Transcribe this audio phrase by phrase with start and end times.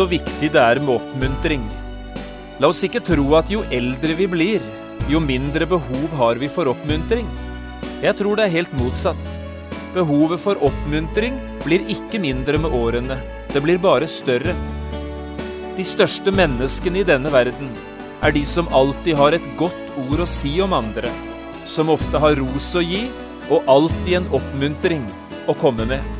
[0.00, 1.64] så viktig det er med oppmuntring.
[2.60, 4.62] La oss ikke tro at jo eldre vi blir,
[5.12, 7.26] jo mindre behov har vi for oppmuntring.
[8.00, 9.34] Jeg tror det er helt motsatt.
[9.92, 13.18] Behovet for oppmuntring blir ikke mindre med årene,
[13.52, 14.54] det blir bare større.
[15.76, 17.68] De største menneskene i denne verden
[18.24, 21.12] er de som alltid har et godt ord å si om andre,
[21.68, 23.04] som ofte har ros å gi,
[23.52, 25.04] og alltid en oppmuntring
[25.44, 26.19] å komme med.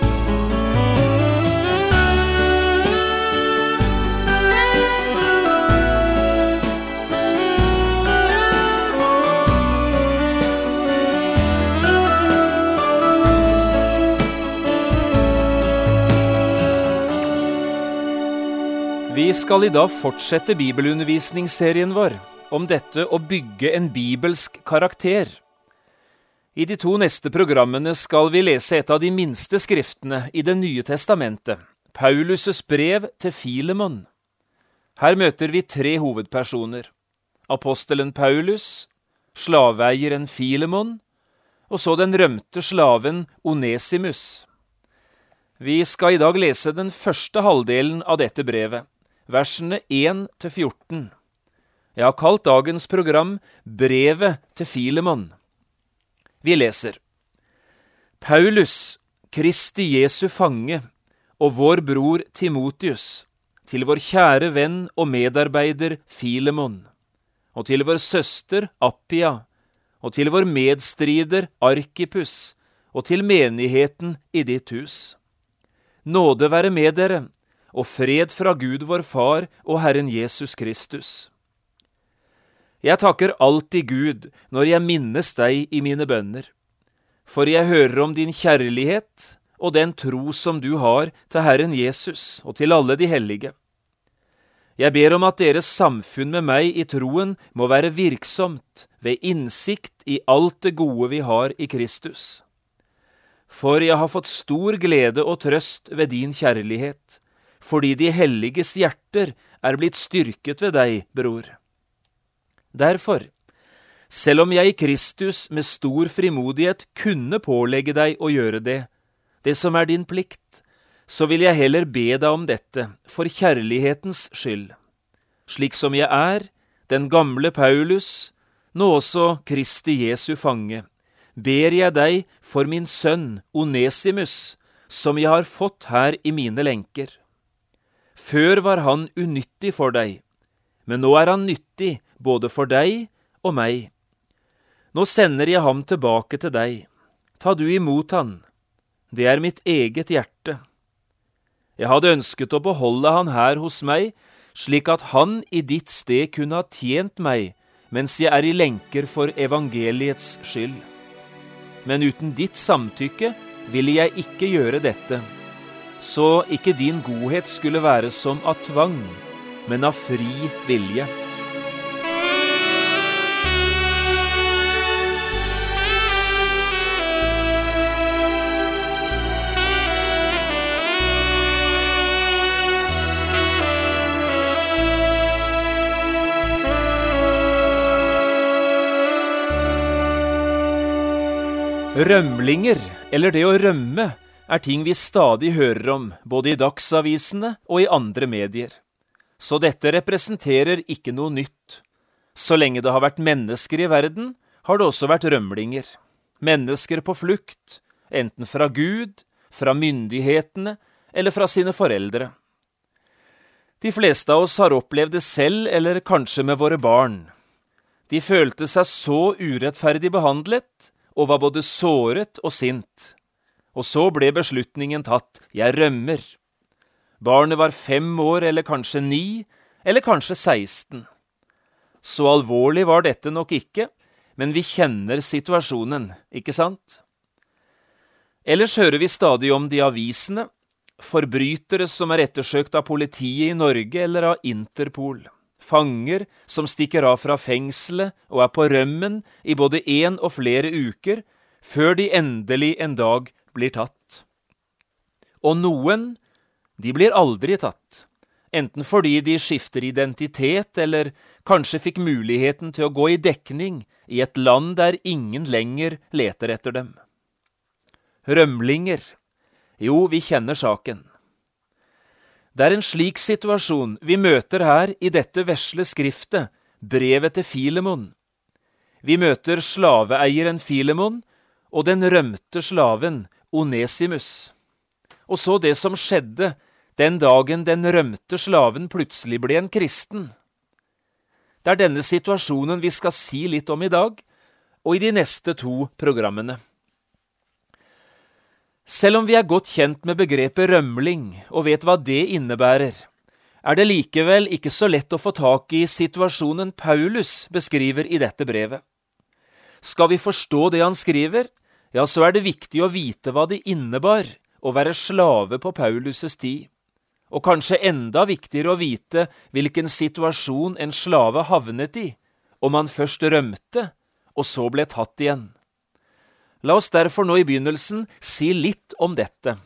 [19.15, 22.13] Vi skal i dag fortsette bibelundervisningsserien vår
[22.55, 25.27] om dette å bygge en bibelsk karakter.
[26.55, 30.55] I de to neste programmene skal vi lese et av de minste skriftene i Det
[30.55, 31.59] nye testamentet,
[31.91, 34.05] Paulus' brev til Filemon.
[35.03, 36.87] Her møter vi tre hovedpersoner.
[37.51, 38.87] Apostelen Paulus,
[39.35, 41.01] slaveeieren Filemon,
[41.67, 44.45] og så den rømte slaven Onesimus.
[45.59, 48.87] Vi skal i dag lese den første halvdelen av dette brevet,
[49.31, 51.09] versene 1 til 14.
[51.95, 55.31] Jeg har kalt dagens program Brevet til Filemon.
[56.41, 56.97] Vi leser
[58.21, 58.99] Paulus,
[59.33, 60.81] Kristi Jesu fange,
[61.41, 63.25] og vår bror Timotius,
[63.65, 66.83] til vår kjære venn og medarbeider Filemon,
[67.57, 69.47] og til vår søster Appia,
[70.01, 72.53] og til vår medstrider Arkipus,
[72.93, 75.15] og til menigheten i ditt hus.
[76.05, 77.25] Nåde være med dere,
[77.73, 81.29] og fred fra Gud vår Far og Herren Jesus Kristus.
[82.81, 86.49] Jeg takker alltid Gud når jeg minnes deg i mine bønner,
[87.25, 92.41] for jeg hører om din kjærlighet og den tro som du har til Herren Jesus
[92.43, 93.53] og til alle de hellige.
[94.81, 99.93] Jeg ber om at deres samfunn med meg i troen må være virksomt ved innsikt
[100.09, 102.41] i alt det gode vi har i Kristus.
[103.51, 107.20] For jeg har fått stor glede og trøst ved din kjærlighet,
[107.61, 111.45] fordi de helliges hjerter er blitt styrket ved deg, bror.
[112.73, 113.27] Derfor,
[114.09, 118.81] selv om jeg i Kristus med stor frimodighet kunne pålegge deg å gjøre det,
[119.45, 120.61] det som er din plikt,
[121.07, 124.71] så vil jeg heller be deg om dette for kjærlighetens skyld.
[125.49, 126.47] Slik som jeg er,
[126.87, 128.31] den gamle Paulus,
[128.73, 130.85] nå også Kristi Jesu fange,
[131.35, 134.55] ber jeg deg for min sønn Onesimus,
[134.87, 137.20] som jeg har fått her i mine lenker.
[138.31, 140.21] Før var han unyttig for deg,
[140.87, 143.09] men nå er han nyttig både for deg
[143.43, 143.89] og meg.
[144.95, 146.85] Nå sender jeg ham tilbake til deg.
[147.43, 148.37] Ta du imot han.
[149.11, 150.61] Det er mitt eget hjerte.
[151.75, 154.13] Jeg hadde ønsket å beholde han her hos meg,
[154.55, 157.51] slik at han i ditt sted kunne ha tjent meg
[157.91, 160.77] mens jeg er i lenker for evangeliets skyld.
[161.83, 163.33] Men uten ditt samtykke
[163.73, 165.19] ville jeg ikke gjøre dette,
[166.01, 168.97] så ikke din godhet skulle være som av tvang,
[169.69, 171.05] men av fri vilje.
[192.01, 192.79] Rømlinger,
[193.13, 194.07] eller det å rømme,
[194.51, 198.73] er ting vi stadig hører om, både i dagsavisene og i andre medier.
[199.39, 201.79] Så dette representerer ikke noe nytt.
[202.35, 204.35] Så lenge det har vært mennesker i verden,
[204.67, 205.87] har det også vært rømlinger.
[206.43, 207.79] Mennesker på flukt,
[208.11, 210.75] enten fra Gud, fra myndighetene
[211.13, 212.31] eller fra sine foreldre.
[213.81, 217.23] De fleste av oss har opplevd det selv eller kanskje med våre barn.
[218.11, 223.15] De følte seg så urettferdig behandlet og var både såret og sint.
[223.77, 226.21] Og så ble beslutningen tatt, jeg rømmer.
[227.23, 229.25] Barnet var fem år eller kanskje ni,
[229.85, 231.05] eller kanskje 16.
[232.01, 233.87] Så alvorlig var dette nok ikke,
[234.35, 237.01] men vi kjenner situasjonen, ikke sant?
[238.41, 240.47] Ellers hører vi stadig om det i avisene,
[241.01, 245.23] forbrytere som er ettersøkt av politiet i Norge eller av Interpol.
[245.61, 250.73] Fanger som stikker av fra fengselet og er på rømmen i både én og flere
[250.73, 251.21] uker,
[251.61, 254.23] før de endelig en dag blir tatt.
[255.41, 256.15] Og noen,
[256.81, 258.05] de blir aldri tatt,
[258.53, 261.11] enten fordi de skifter identitet eller
[261.47, 266.53] kanskje fikk muligheten til å gå i dekning i et land der ingen lenger leter
[266.53, 266.93] etter dem.
[268.27, 269.01] Rømlinger.
[269.81, 271.05] Jo, vi kjenner saken.
[272.53, 276.51] Det er en slik situasjon vi møter her i dette vesle skriftet,
[276.81, 278.09] brevet til Filemon.
[279.01, 281.21] Vi møter slaveeieren Filemon
[281.71, 284.51] og den rømte slaven Onesimus.
[285.27, 286.53] Og så det som skjedde
[286.99, 290.29] den dagen den rømte slaven plutselig ble en kristen.
[291.61, 294.17] Det er denne situasjonen vi skal si litt om i dag,
[294.81, 296.57] og i de neste to programmene.
[298.91, 302.95] Selv om vi er godt kjent med begrepet rømling og vet hva det innebærer,
[303.61, 308.45] er det likevel ikke så lett å få tak i situasjonen Paulus beskriver i dette
[308.49, 308.81] brevet.
[309.81, 311.47] Skal vi forstå det han skriver,
[311.91, 314.27] ja, så er det viktig å vite hva det innebar
[314.61, 316.67] å være slave på Paulus' tid,
[317.31, 322.09] og kanskje enda viktigere å vite hvilken situasjon en slave havnet i,
[322.59, 323.89] om han først rømte
[324.35, 325.49] og så ble tatt igjen.
[326.61, 329.57] La oss derfor nå i begynnelsen si litt om dette.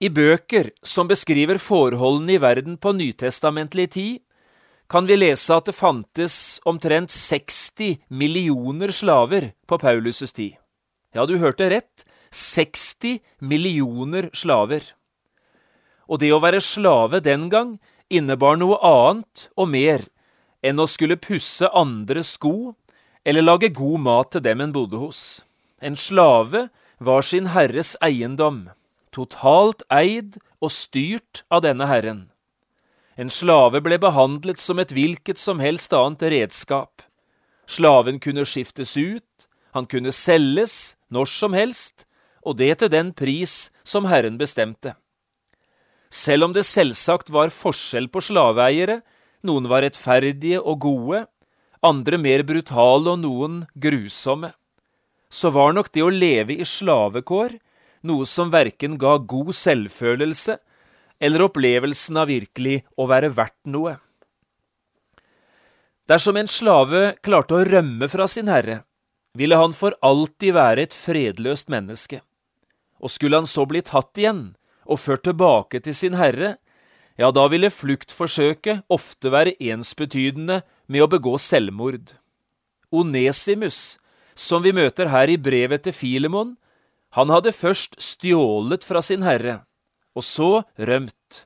[0.00, 4.14] I bøker som beskriver forholdene i verden på nytestamentlig tid,
[4.88, 10.56] kan vi lese at det fantes omtrent 60 millioner slaver på Paulus' tid.
[11.14, 14.92] Ja, du hørte rett, 60 millioner slaver.
[16.06, 17.76] Og det å være slave den gang
[18.12, 20.06] innebar noe annet og mer
[20.62, 22.76] enn å skulle pusse andres sko
[23.26, 25.42] eller lage god mat til dem en bodde hos.
[25.82, 26.68] En slave
[27.02, 28.68] var sin herres eiendom,
[29.10, 32.28] totalt eid og styrt av denne herren.
[33.16, 37.00] En slave ble behandlet som et hvilket som helst annet redskap.
[37.66, 42.04] Slaven kunne skiftes ut, han kunne selges når som helst,
[42.44, 44.94] og det til den pris som Herren bestemte.
[46.12, 49.00] Selv om det selvsagt var forskjell på slaveeiere,
[49.48, 51.24] noen var rettferdige og gode,
[51.84, 54.52] andre mer brutale og noen grusomme,
[55.32, 57.56] så var nok det å leve i slavekår
[58.06, 60.60] noe som verken ga god selvfølelse
[61.20, 63.96] eller opplevelsen av virkelig å være verdt noe.
[66.06, 68.84] Dersom en slave klarte å rømme fra sin herre,
[69.36, 72.20] ville han for alltid være et fredløst menneske.
[73.02, 74.54] Og skulle han så bli tatt igjen
[74.86, 76.56] og ført tilbake til sin herre,
[77.16, 82.12] ja, da ville fluktforsøket ofte være ensbetydende med å begå selvmord.
[82.92, 83.96] Onesimus,
[84.36, 86.54] som vi møter her i brevet til Filemon,
[87.16, 89.62] han hadde først stjålet fra sin herre,
[90.16, 91.44] og så rømt.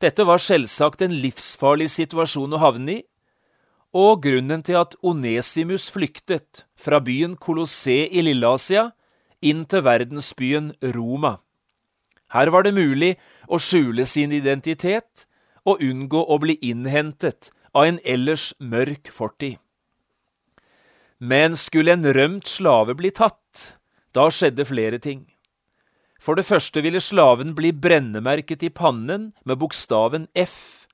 [0.00, 3.02] Dette var selvsagt en livsfarlig situasjon å havne i,
[3.90, 8.90] og grunnen til at Onesimus flyktet fra byen Kolosse i Lilleasia
[9.42, 11.38] inn til verdensbyen Roma.
[12.30, 13.16] Her var det mulig
[13.50, 15.26] å skjule sin identitet
[15.66, 19.58] og unngå å bli innhentet av en ellers mørk fortid.
[21.18, 23.74] Men skulle en rømt slave bli tatt,
[24.16, 25.26] da skjedde flere ting.
[26.20, 30.86] For det første ville slaven bli brennemerket i pannen med bokstaven F.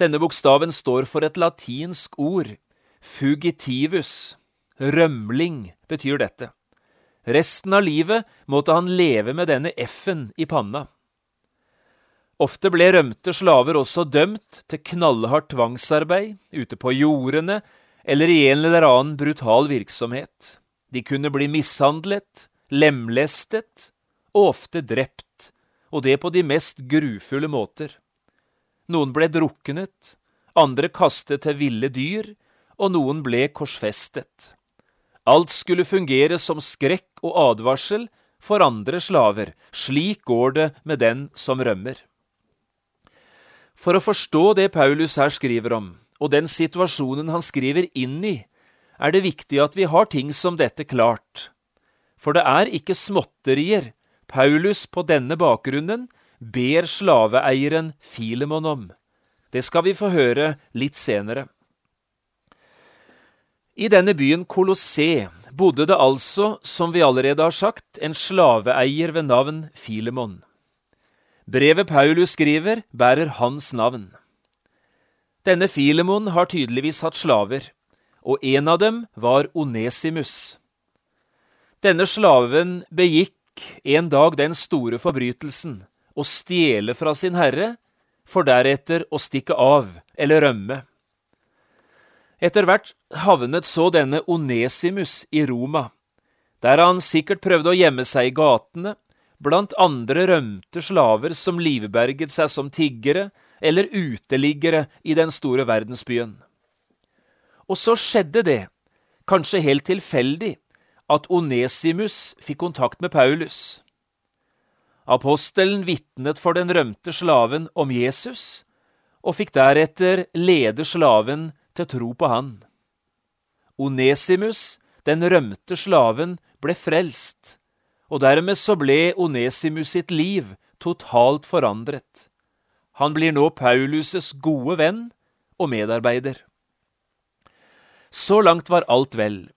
[0.00, 2.56] Denne bokstaven står for et latinsk ord,
[2.98, 4.34] fugitivus.
[4.82, 6.50] Rømling betyr dette.
[7.24, 10.88] Resten av livet måtte han leve med denne F-en i panna.
[12.42, 17.60] Ofte ble rømte slaver også dømt til knallhardt tvangsarbeid ute på jordene
[18.02, 20.58] eller i en eller annen brutal virksomhet.
[20.90, 23.93] De kunne bli mishandlet, lemlestet
[24.34, 25.52] og ofte drept,
[25.94, 27.94] og det på de mest grufulle måter.
[28.90, 30.16] Noen ble druknet,
[30.58, 32.34] andre kastet til ville dyr,
[32.78, 34.54] og noen ble korsfestet.
[35.24, 38.08] Alt skulle fungere som skrekk og advarsel
[38.42, 41.96] for andre slaver, slik går det med den som rømmer.
[43.74, 48.36] For å forstå det Paulus her skriver om, og den situasjonen han skriver inn i,
[49.00, 51.50] er det viktig at vi har ting som dette klart.
[52.20, 53.92] For det er ikke småtterier
[54.26, 58.84] Paulus på denne bakgrunnen ber slaveeieren Filemon om.
[59.52, 61.46] Det skal vi få høre litt senere.
[63.74, 69.30] I denne byen Kolosse bodde det altså, som vi allerede har sagt, en slaveeier ved
[69.30, 70.42] navn Filemon.
[71.46, 74.12] Brevet Paulus skriver, bærer hans navn.
[75.44, 77.68] Denne Filemon har tydeligvis hatt slaver,
[78.24, 80.56] og en av dem var Onesimus.
[81.84, 85.84] Denne slaven begikk begikk en dag den store forbrytelsen
[86.14, 87.76] å stjele fra sin herre,
[88.26, 90.84] for deretter å stikke av eller rømme.
[92.40, 95.90] Etter hvert havnet så denne Onesimus i Roma,
[96.62, 98.96] der han sikkert prøvde å gjemme seg i gatene,
[99.38, 103.30] blant andre rømte slaver som livberget seg som tiggere
[103.60, 106.38] eller uteliggere i den store verdensbyen.
[107.68, 108.62] Og så skjedde det,
[109.28, 110.56] kanskje helt tilfeldig,
[111.10, 113.82] at Onesimus fikk kontakt med Paulus.
[115.04, 118.64] Apostelen vitnet for den rømte slaven om Jesus,
[119.24, 122.54] og fikk deretter lede slaven til tro på han.
[123.76, 127.58] Onesimus, den rømte slaven, ble frelst,
[128.08, 132.28] og dermed så ble Onesimus sitt liv totalt forandret.
[133.00, 135.08] Han blir nå Paulus' gode venn
[135.58, 136.38] og medarbeider.
[138.14, 139.50] Så langt var alt vel.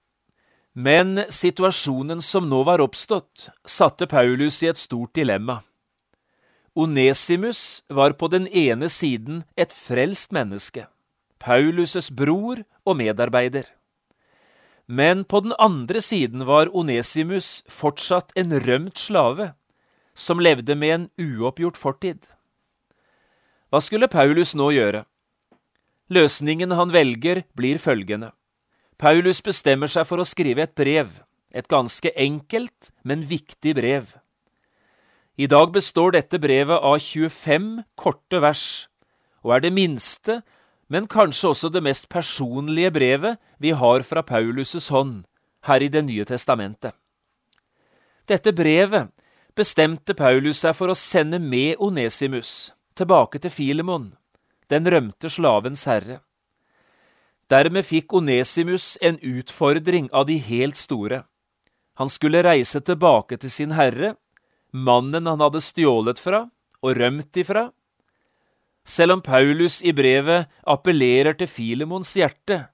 [0.77, 5.63] Men situasjonen som nå var oppstått, satte Paulus i et stort dilemma.
[6.77, 10.85] Onesimus var på den ene siden et frelst menneske,
[11.41, 13.65] Paulus' bror og medarbeider.
[14.85, 19.55] Men på den andre siden var Onesimus fortsatt en rømt slave,
[20.13, 22.29] som levde med en uoppgjort fortid.
[23.73, 25.07] Hva skulle Paulus nå gjøre?
[26.13, 28.35] Løsningen han velger, blir følgende.
[28.97, 31.19] Paulus bestemmer seg for å skrive et brev,
[31.53, 34.15] et ganske enkelt, men viktig brev.
[35.37, 38.87] I dag består dette brevet av 25 korte vers,
[39.45, 40.41] og er det minste,
[40.89, 45.27] men kanskje også det mest personlige brevet vi har fra Paulus' hånd
[45.69, 46.95] her i Det nye testamentet.
[48.25, 49.11] Dette brevet
[49.55, 54.15] bestemte Paulus seg for å sende med Onesimus tilbake til Filemon,
[54.73, 56.23] den rømte slavens herre.
[57.47, 61.23] Dermed fikk Onesimus en utfordring av de helt store.
[61.95, 64.15] Han skulle reise tilbake til sin herre,
[64.71, 66.43] mannen han hadde stjålet fra
[66.83, 67.69] og rømt ifra.
[68.87, 72.67] Selv om Paulus i brevet appellerer til Filemons hjerte,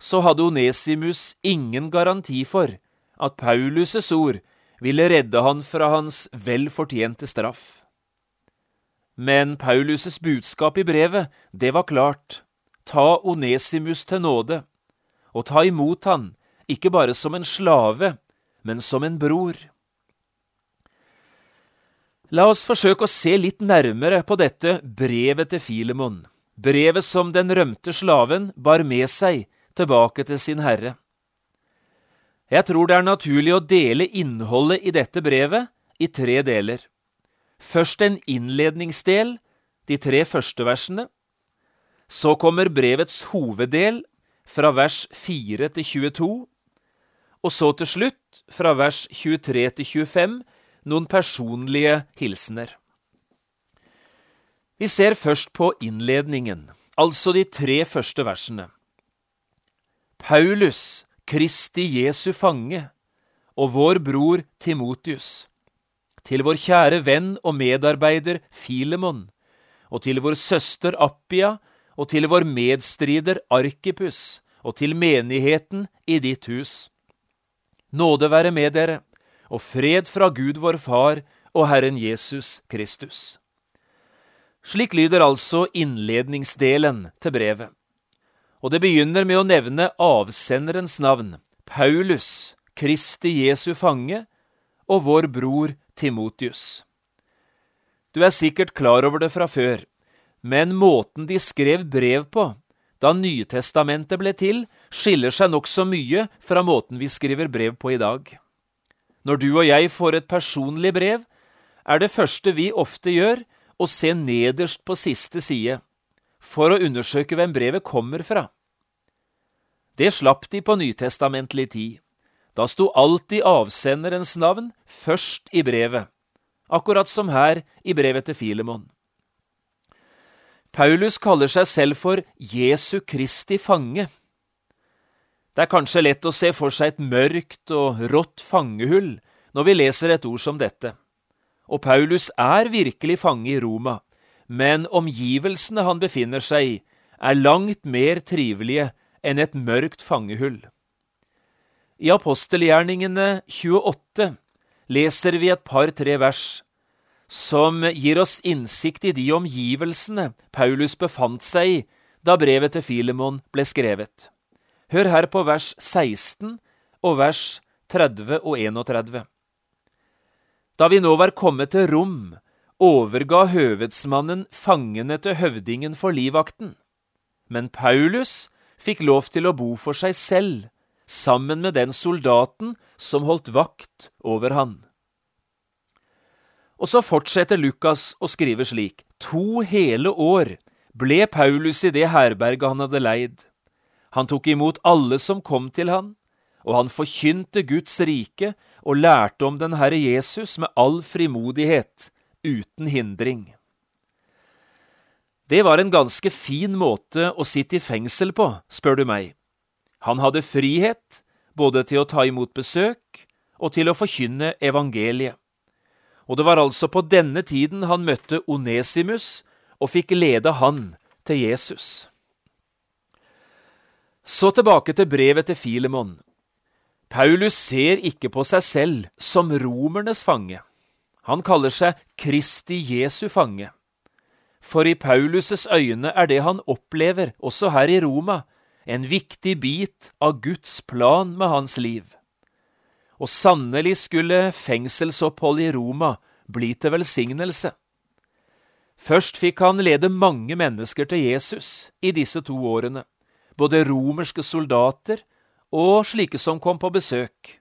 [0.00, 2.72] så hadde Onesimus ingen garanti for
[3.20, 4.40] at Paulus' ord
[4.80, 7.82] ville redde han fra hans vel fortjente straff.
[9.16, 12.42] Men Paulus' budskap i brevet, det var klart
[12.86, 14.62] ta Onesimus til nåde,
[15.34, 16.30] og ta imot han,
[16.70, 18.16] ikke bare som en slave,
[18.62, 19.58] men som en bror.
[22.34, 26.24] La oss forsøke å se litt nærmere på dette brevet til Filemon,
[26.58, 29.44] brevet som den rømte slaven bar med seg
[29.78, 30.96] tilbake til sin herre.
[32.50, 36.82] Jeg tror det er naturlig å dele innholdet i dette brevet i tre deler.
[37.58, 39.36] Først en innledningsdel,
[39.86, 41.06] de tre første versene.
[42.08, 44.04] Så kommer brevets hoveddel,
[44.46, 46.46] fra vers 4 til 22,
[47.42, 50.36] og så til slutt, fra vers 23 til 25,
[50.86, 52.76] noen personlige hilsener.
[54.78, 58.68] Vi ser først på innledningen, altså de tre første versene.
[60.18, 62.88] Paulus, Kristi Jesu fange,
[63.56, 65.48] og vår bror Timotius,
[66.26, 69.26] til vår kjære venn og medarbeider Filemon,
[69.90, 71.56] og til vår søster Appia
[71.96, 76.90] og til vår medstrider Arkipus, og til menigheten i ditt hus.
[77.92, 79.00] Nåde være med dere,
[79.48, 81.22] og fred fra Gud vår Far
[81.54, 83.38] og Herren Jesus Kristus.
[84.66, 87.70] Slik lyder altså innledningsdelen til brevet,
[88.60, 91.36] og det begynner med å nevne avsenderens navn,
[91.66, 94.24] Paulus, Kristi Jesu fange,
[94.90, 96.82] og vår bror Timotius.
[98.10, 99.84] Du er sikkert klar over det fra før,
[100.42, 102.50] men måten de skrev brev på
[103.02, 108.00] da Nytestamentet ble til, skiller seg nokså mye fra måten vi skriver brev på i
[108.00, 108.30] dag.
[109.26, 111.26] Når du og jeg får et personlig brev,
[111.86, 113.44] er det første vi ofte gjør,
[113.76, 115.82] å se nederst på siste side,
[116.40, 118.48] for å undersøke hvem brevet kommer fra.
[119.96, 122.00] Det slapp de på nytestamentlig tid.
[122.56, 126.08] Da sto alltid avsenderens navn først i brevet,
[126.72, 128.86] akkurat som her i brevet til Filemon.
[130.76, 134.10] Paulus kaller seg selv for Jesu Kristi fange.
[135.56, 139.14] Det er kanskje lett å se for seg et mørkt og rått fangehull
[139.56, 140.92] når vi leser et ord som dette.
[141.72, 144.02] Og Paulus er virkelig fange i Roma,
[144.52, 146.76] men omgivelsene han befinner seg i,
[147.24, 148.90] er langt mer trivelige
[149.24, 150.60] enn et mørkt fangehull.
[151.96, 154.34] I apostelgjerningene 28
[154.92, 156.44] leser vi et par-tre vers
[157.28, 161.84] som gir oss innsikt i de omgivelsene Paulus befant seg i
[162.26, 164.30] da brevet til Filemon ble skrevet.
[164.90, 166.58] Hør her på vers 16
[167.06, 169.26] og vers 30 og 31.
[170.76, 172.36] Da vi nå var kommet til Rom,
[172.82, 176.74] overga høvedsmannen fangene til høvdingen for livvakten.
[177.48, 180.66] Men Paulus fikk lov til å bo for seg selv,
[181.06, 184.85] sammen med den soldaten som holdt vakt over han.
[186.76, 189.04] Og så fortsetter Lukas å skrive slik.
[189.32, 190.56] To hele år
[190.96, 193.46] ble Paulus i det herberget han hadde leid.
[194.16, 196.14] Han tok imot alle som kom til han,
[196.66, 202.10] og han forkynte Guds rike og lærte om den Herre Jesus med all frimodighet,
[202.46, 203.54] uten hindring.
[205.50, 209.34] Det var en ganske fin måte å sitte i fengsel på, spør du meg.
[210.06, 211.22] Han hadde frihet
[211.58, 213.26] både til å ta imot besøk
[213.58, 215.38] og til å forkynne evangeliet.
[216.26, 219.44] Og det var altså på denne tiden han møtte Onesimus
[219.78, 222.08] og fikk lede han til Jesus.
[224.26, 226.16] Så tilbake til brevet til Filemon.
[227.10, 230.58] Paulus ser ikke på seg selv som romernes fange.
[231.30, 233.70] Han kaller seg Kristi Jesu fange.
[234.58, 238.42] For i Paulus' øyne er det han opplever, også her i Roma,
[238.86, 242.15] en viktig bit av Guds plan med hans liv.
[243.20, 246.16] Og sannelig skulle fengselsopphold i Roma
[246.52, 247.72] bli til velsignelse.
[248.96, 253.04] Først fikk han lede mange mennesker til Jesus i disse to årene,
[253.56, 255.22] både romerske soldater
[255.72, 257.56] og slike som kom på besøk.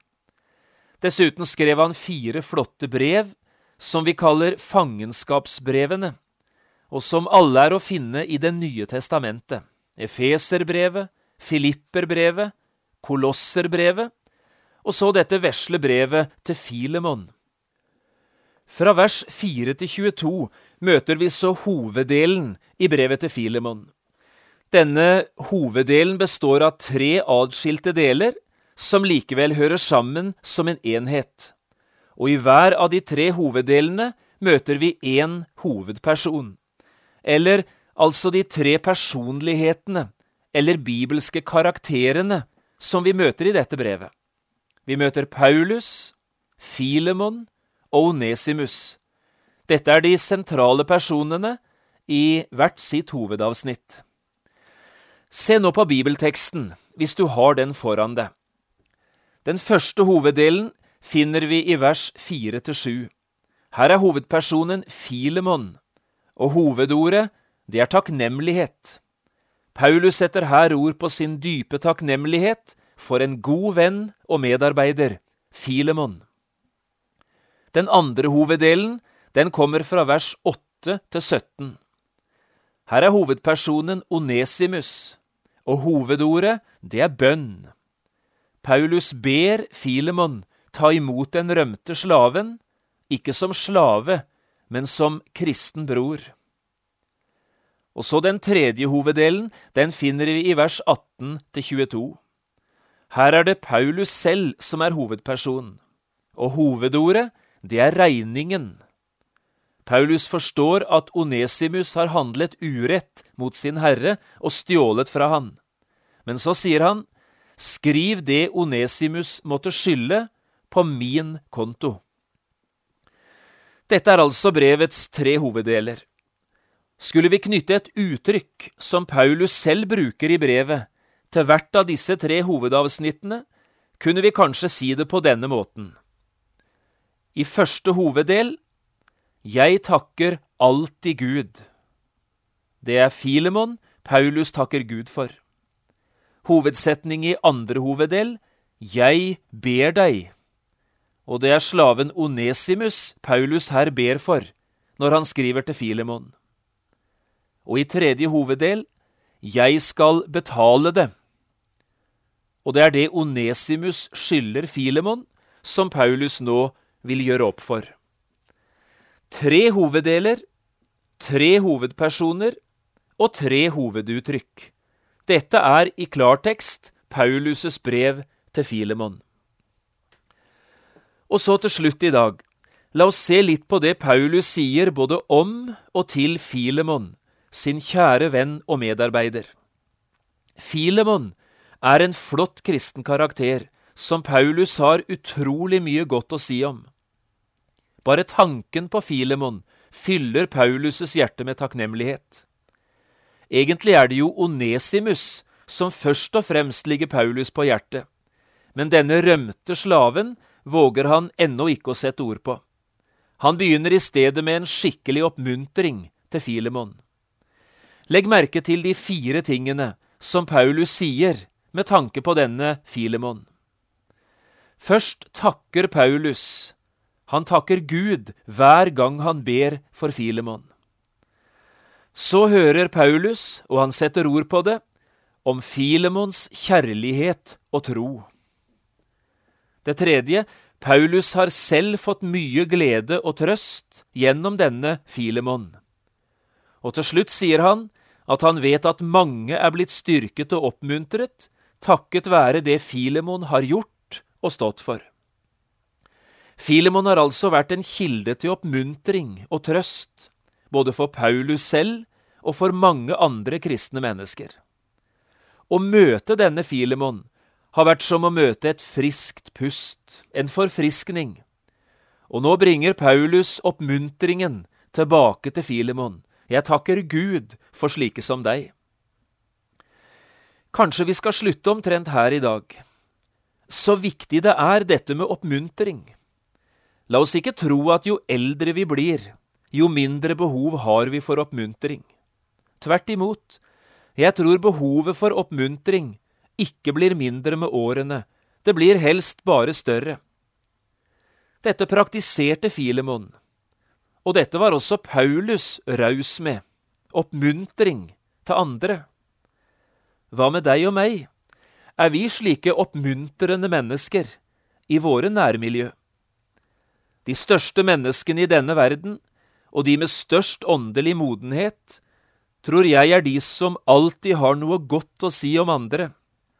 [1.03, 3.33] Dessuten skrev han fire flotte brev,
[3.77, 6.13] som vi kaller fangenskapsbrevene,
[6.89, 9.63] og som alle er å finne i Det nye testamentet,
[9.99, 11.09] Efeserbrevet,
[11.39, 12.53] Filipperbrevet,
[13.03, 14.11] Kolosserbrevet,
[14.85, 17.25] og så dette vesle brevet til Filemon.
[18.65, 20.31] Fra vers 4 til 22
[20.85, 23.85] møter vi så hoveddelen i brevet til Filemon.
[24.73, 28.33] Denne hoveddelen består av tre adskilte deler,
[28.75, 31.53] som likevel hører sammen som en enhet.
[32.19, 34.11] Og i hver av de tre hoveddelene
[34.43, 36.55] møter vi én hovedperson.
[37.23, 37.63] Eller
[37.95, 40.09] altså de tre personlighetene,
[40.55, 42.43] eller bibelske karakterene,
[42.79, 44.11] som vi møter i dette brevet.
[44.85, 46.13] Vi møter Paulus,
[46.57, 47.45] Filemon
[47.91, 48.97] og Onesimus.
[49.69, 51.57] Dette er de sentrale personene
[52.07, 54.03] i hvert sitt hovedavsnitt.
[55.33, 58.29] Se nå på bibelteksten, hvis du har den foran deg.
[59.45, 60.69] Den første hoveddelen
[61.01, 63.09] finner vi i vers 4–7.
[63.75, 65.75] Her er hovedpersonen Filemon,
[66.35, 67.29] og hovedordet,
[67.65, 68.99] det er takknemlighet.
[69.73, 75.19] Paulus setter her ord på sin dype takknemlighet for en god venn og medarbeider,
[75.53, 76.23] Filemon.
[77.75, 78.99] Den andre hoveddelen
[79.35, 81.75] den kommer fra vers 8 til 17.
[82.91, 85.17] Her er hovedpersonen Onesimus,
[85.65, 87.67] og hovedordet, det er bønn.
[88.65, 92.57] Paulus ber Filemon ta imot den rømte slaven,
[93.09, 94.21] ikke som slave,
[94.69, 96.21] men som kristen bror.
[97.95, 102.05] Og så den tredje hoveddelen, den finner vi i vers 18 til 22.
[103.15, 105.77] Her er det Paulus selv som er hovedperson,
[106.35, 107.29] og hovedordet,
[107.63, 108.81] det er regningen.
[109.85, 115.53] Paulus forstår at Onesimus har handlet urett mot sin herre og stjålet fra han.
[116.25, 117.05] Men så sier han,
[117.55, 120.25] skriv det Onesimus måtte skylde,
[120.75, 122.01] på min konto.
[123.87, 126.01] Dette er altså brevets tre hoveddeler.
[126.99, 130.89] Skulle vi knytte et uttrykk som Paulus selv bruker i brevet,
[131.35, 133.43] til hvert av disse tre hovedavsnittene,
[133.99, 135.93] kunne vi kanskje si det på denne måten.
[137.35, 138.55] I første hoveddel
[139.43, 141.59] jeg takker alltid Gud.
[142.85, 145.29] Det er Filemon Paulus takker Gud for.
[146.47, 148.37] Hovedsetning i andre hoveddel
[148.79, 150.31] Jeg ber deg.
[151.25, 154.45] Og det er slaven Onesimus Paulus her ber for,
[154.99, 156.33] når han skriver til Filemon.
[157.65, 158.85] Og i tredje hoveddel
[159.41, 161.09] Jeg skal betale det.
[162.65, 165.25] Og det er det Onesimus skylder Filemon,
[165.61, 166.71] som Paulus nå
[167.05, 167.85] vil gjøre opp for.
[169.33, 170.41] Tre hoveddeler,
[171.21, 172.57] tre hovedpersoner
[173.21, 174.71] og tre hoveduttrykk.
[175.29, 178.23] Dette er i klartekst Paulus' brev
[178.53, 179.21] til Filemon.
[181.29, 182.37] Og så til slutt i dag,
[182.93, 187.15] la oss se litt på det Paulus sier både om og til Filemon,
[187.51, 189.47] sin kjære venn og medarbeider.
[190.61, 191.33] Filemon
[191.85, 196.83] er en flott kristen karakter som Paulus har utrolig mye godt å si om.
[198.05, 199.61] Bare tanken på Filemon
[199.93, 202.43] fyller Paulus' hjerte med takknemlighet.
[203.49, 208.05] Egentlig er det jo Onesimus som først og fremst ligger Paulus på hjertet,
[208.73, 212.59] men denne rømte slaven våger han ennå ikke å sette ord på.
[213.45, 216.95] Han begynner i stedet med en skikkelig oppmuntring til Filemon.
[218.09, 221.45] Legg merke til de fire tingene som Paulus sier
[221.75, 223.43] med tanke på denne Filemon.
[224.79, 226.73] Først takker Paulus.
[227.33, 230.63] Han takker Gud hver gang han ber for Filemon.
[232.15, 234.79] Så hører Paulus, og han setter ord på det,
[235.43, 238.11] om Filemons kjærlighet og tro.
[239.85, 240.45] Det tredje,
[240.79, 245.73] Paulus har selv fått mye glede og trøst gjennom denne Filemon.
[246.85, 247.87] Og til slutt sier han
[248.31, 251.49] at han vet at mange er blitt styrket og oppmuntret
[251.85, 255.03] takket være det Filemon har gjort og stått for.
[256.57, 260.29] Filemon har altså vært en kilde til oppmuntring og trøst,
[260.71, 262.05] både for Paulus selv
[262.45, 264.53] og for mange andre kristne mennesker.
[265.69, 267.23] Å møte denne Filemon
[267.75, 271.41] har vært som å møte et friskt pust, en forfriskning.
[272.31, 274.63] Og nå bringer Paulus oppmuntringen
[274.95, 276.21] tilbake til Filemon.
[276.47, 278.74] Jeg takker Gud for slike som deg.
[280.75, 282.63] Kanskje vi skal slutte omtrent her i dag.
[283.71, 286.01] Så viktig det er dette med oppmuntring.
[287.07, 289.21] La oss ikke tro at jo eldre vi blir,
[289.71, 292.03] jo mindre behov har vi for oppmuntring.
[292.83, 293.59] Tvert imot,
[294.19, 296.17] jeg tror behovet for oppmuntring
[296.59, 298.25] ikke blir mindre med årene,
[298.67, 300.19] det blir helst bare større.
[301.63, 303.29] Dette praktiserte Filemon,
[304.27, 306.65] og dette var også Paulus raus med,
[307.15, 308.09] oppmuntring
[308.43, 309.05] til andre.
[310.35, 311.27] Hva med deg og meg?
[311.95, 314.27] Er vi slike oppmuntrende mennesker
[314.91, 315.93] i våre nærmiljø?
[317.25, 319.19] De største menneskene i denne verden,
[319.71, 322.01] og de med størst åndelig modenhet,
[322.65, 326.09] tror jeg er de som alltid har noe godt å si om andre,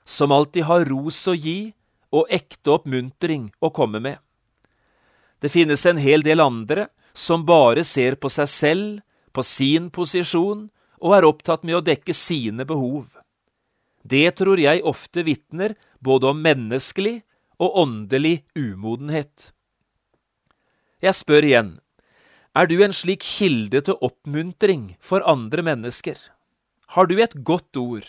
[0.06, 1.74] som alltid har ros å gi
[2.16, 4.22] og ekte oppmuntring å komme med.
[5.44, 8.88] Det finnes en hel del andre som bare ser på seg selv,
[9.36, 10.70] på sin posisjon,
[11.04, 13.12] og er opptatt med å dekke sine behov.
[14.06, 17.24] Det tror jeg ofte vitner både om menneskelig
[17.58, 19.50] og åndelig umodenhet.
[21.02, 21.72] Jeg spør igjen,
[22.56, 26.16] er du en slik kilde til oppmuntring for andre mennesker?
[26.94, 28.06] Har du et godt ord,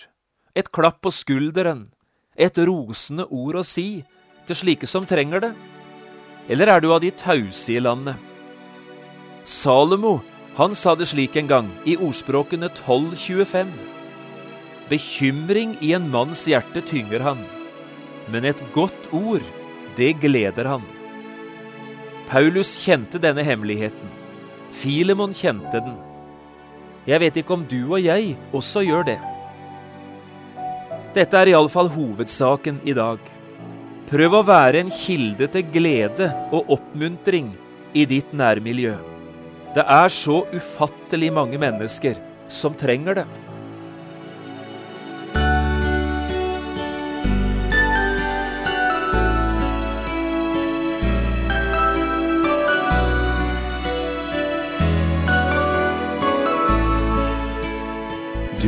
[0.55, 1.89] et klapp på skulderen,
[2.37, 4.05] et rosende ord å si
[4.47, 5.53] til slike som trenger det?
[6.53, 8.21] Eller er du av de tause i landet?
[9.43, 10.21] Salomo,
[10.61, 13.96] han sa det slik en gang i ordspråkene 1225.
[14.91, 17.41] Bekymring i en manns hjerte tynger han,
[18.31, 19.43] men et godt ord,
[19.99, 20.85] det gleder han.
[22.31, 24.13] Paulus kjente denne hemmeligheten.
[24.75, 25.97] Filemon kjente den.
[27.07, 29.19] Jeg vet ikke om du og jeg også gjør det.
[31.17, 33.19] Dette er iallfall hovedsaken i dag.
[34.11, 37.55] Prøv å være en kilde til glede og oppmuntring
[37.97, 38.95] i ditt nærmiljø.
[39.75, 42.21] Det er så ufattelig mange mennesker
[42.53, 43.27] som trenger det.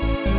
[0.00, 0.29] Bye.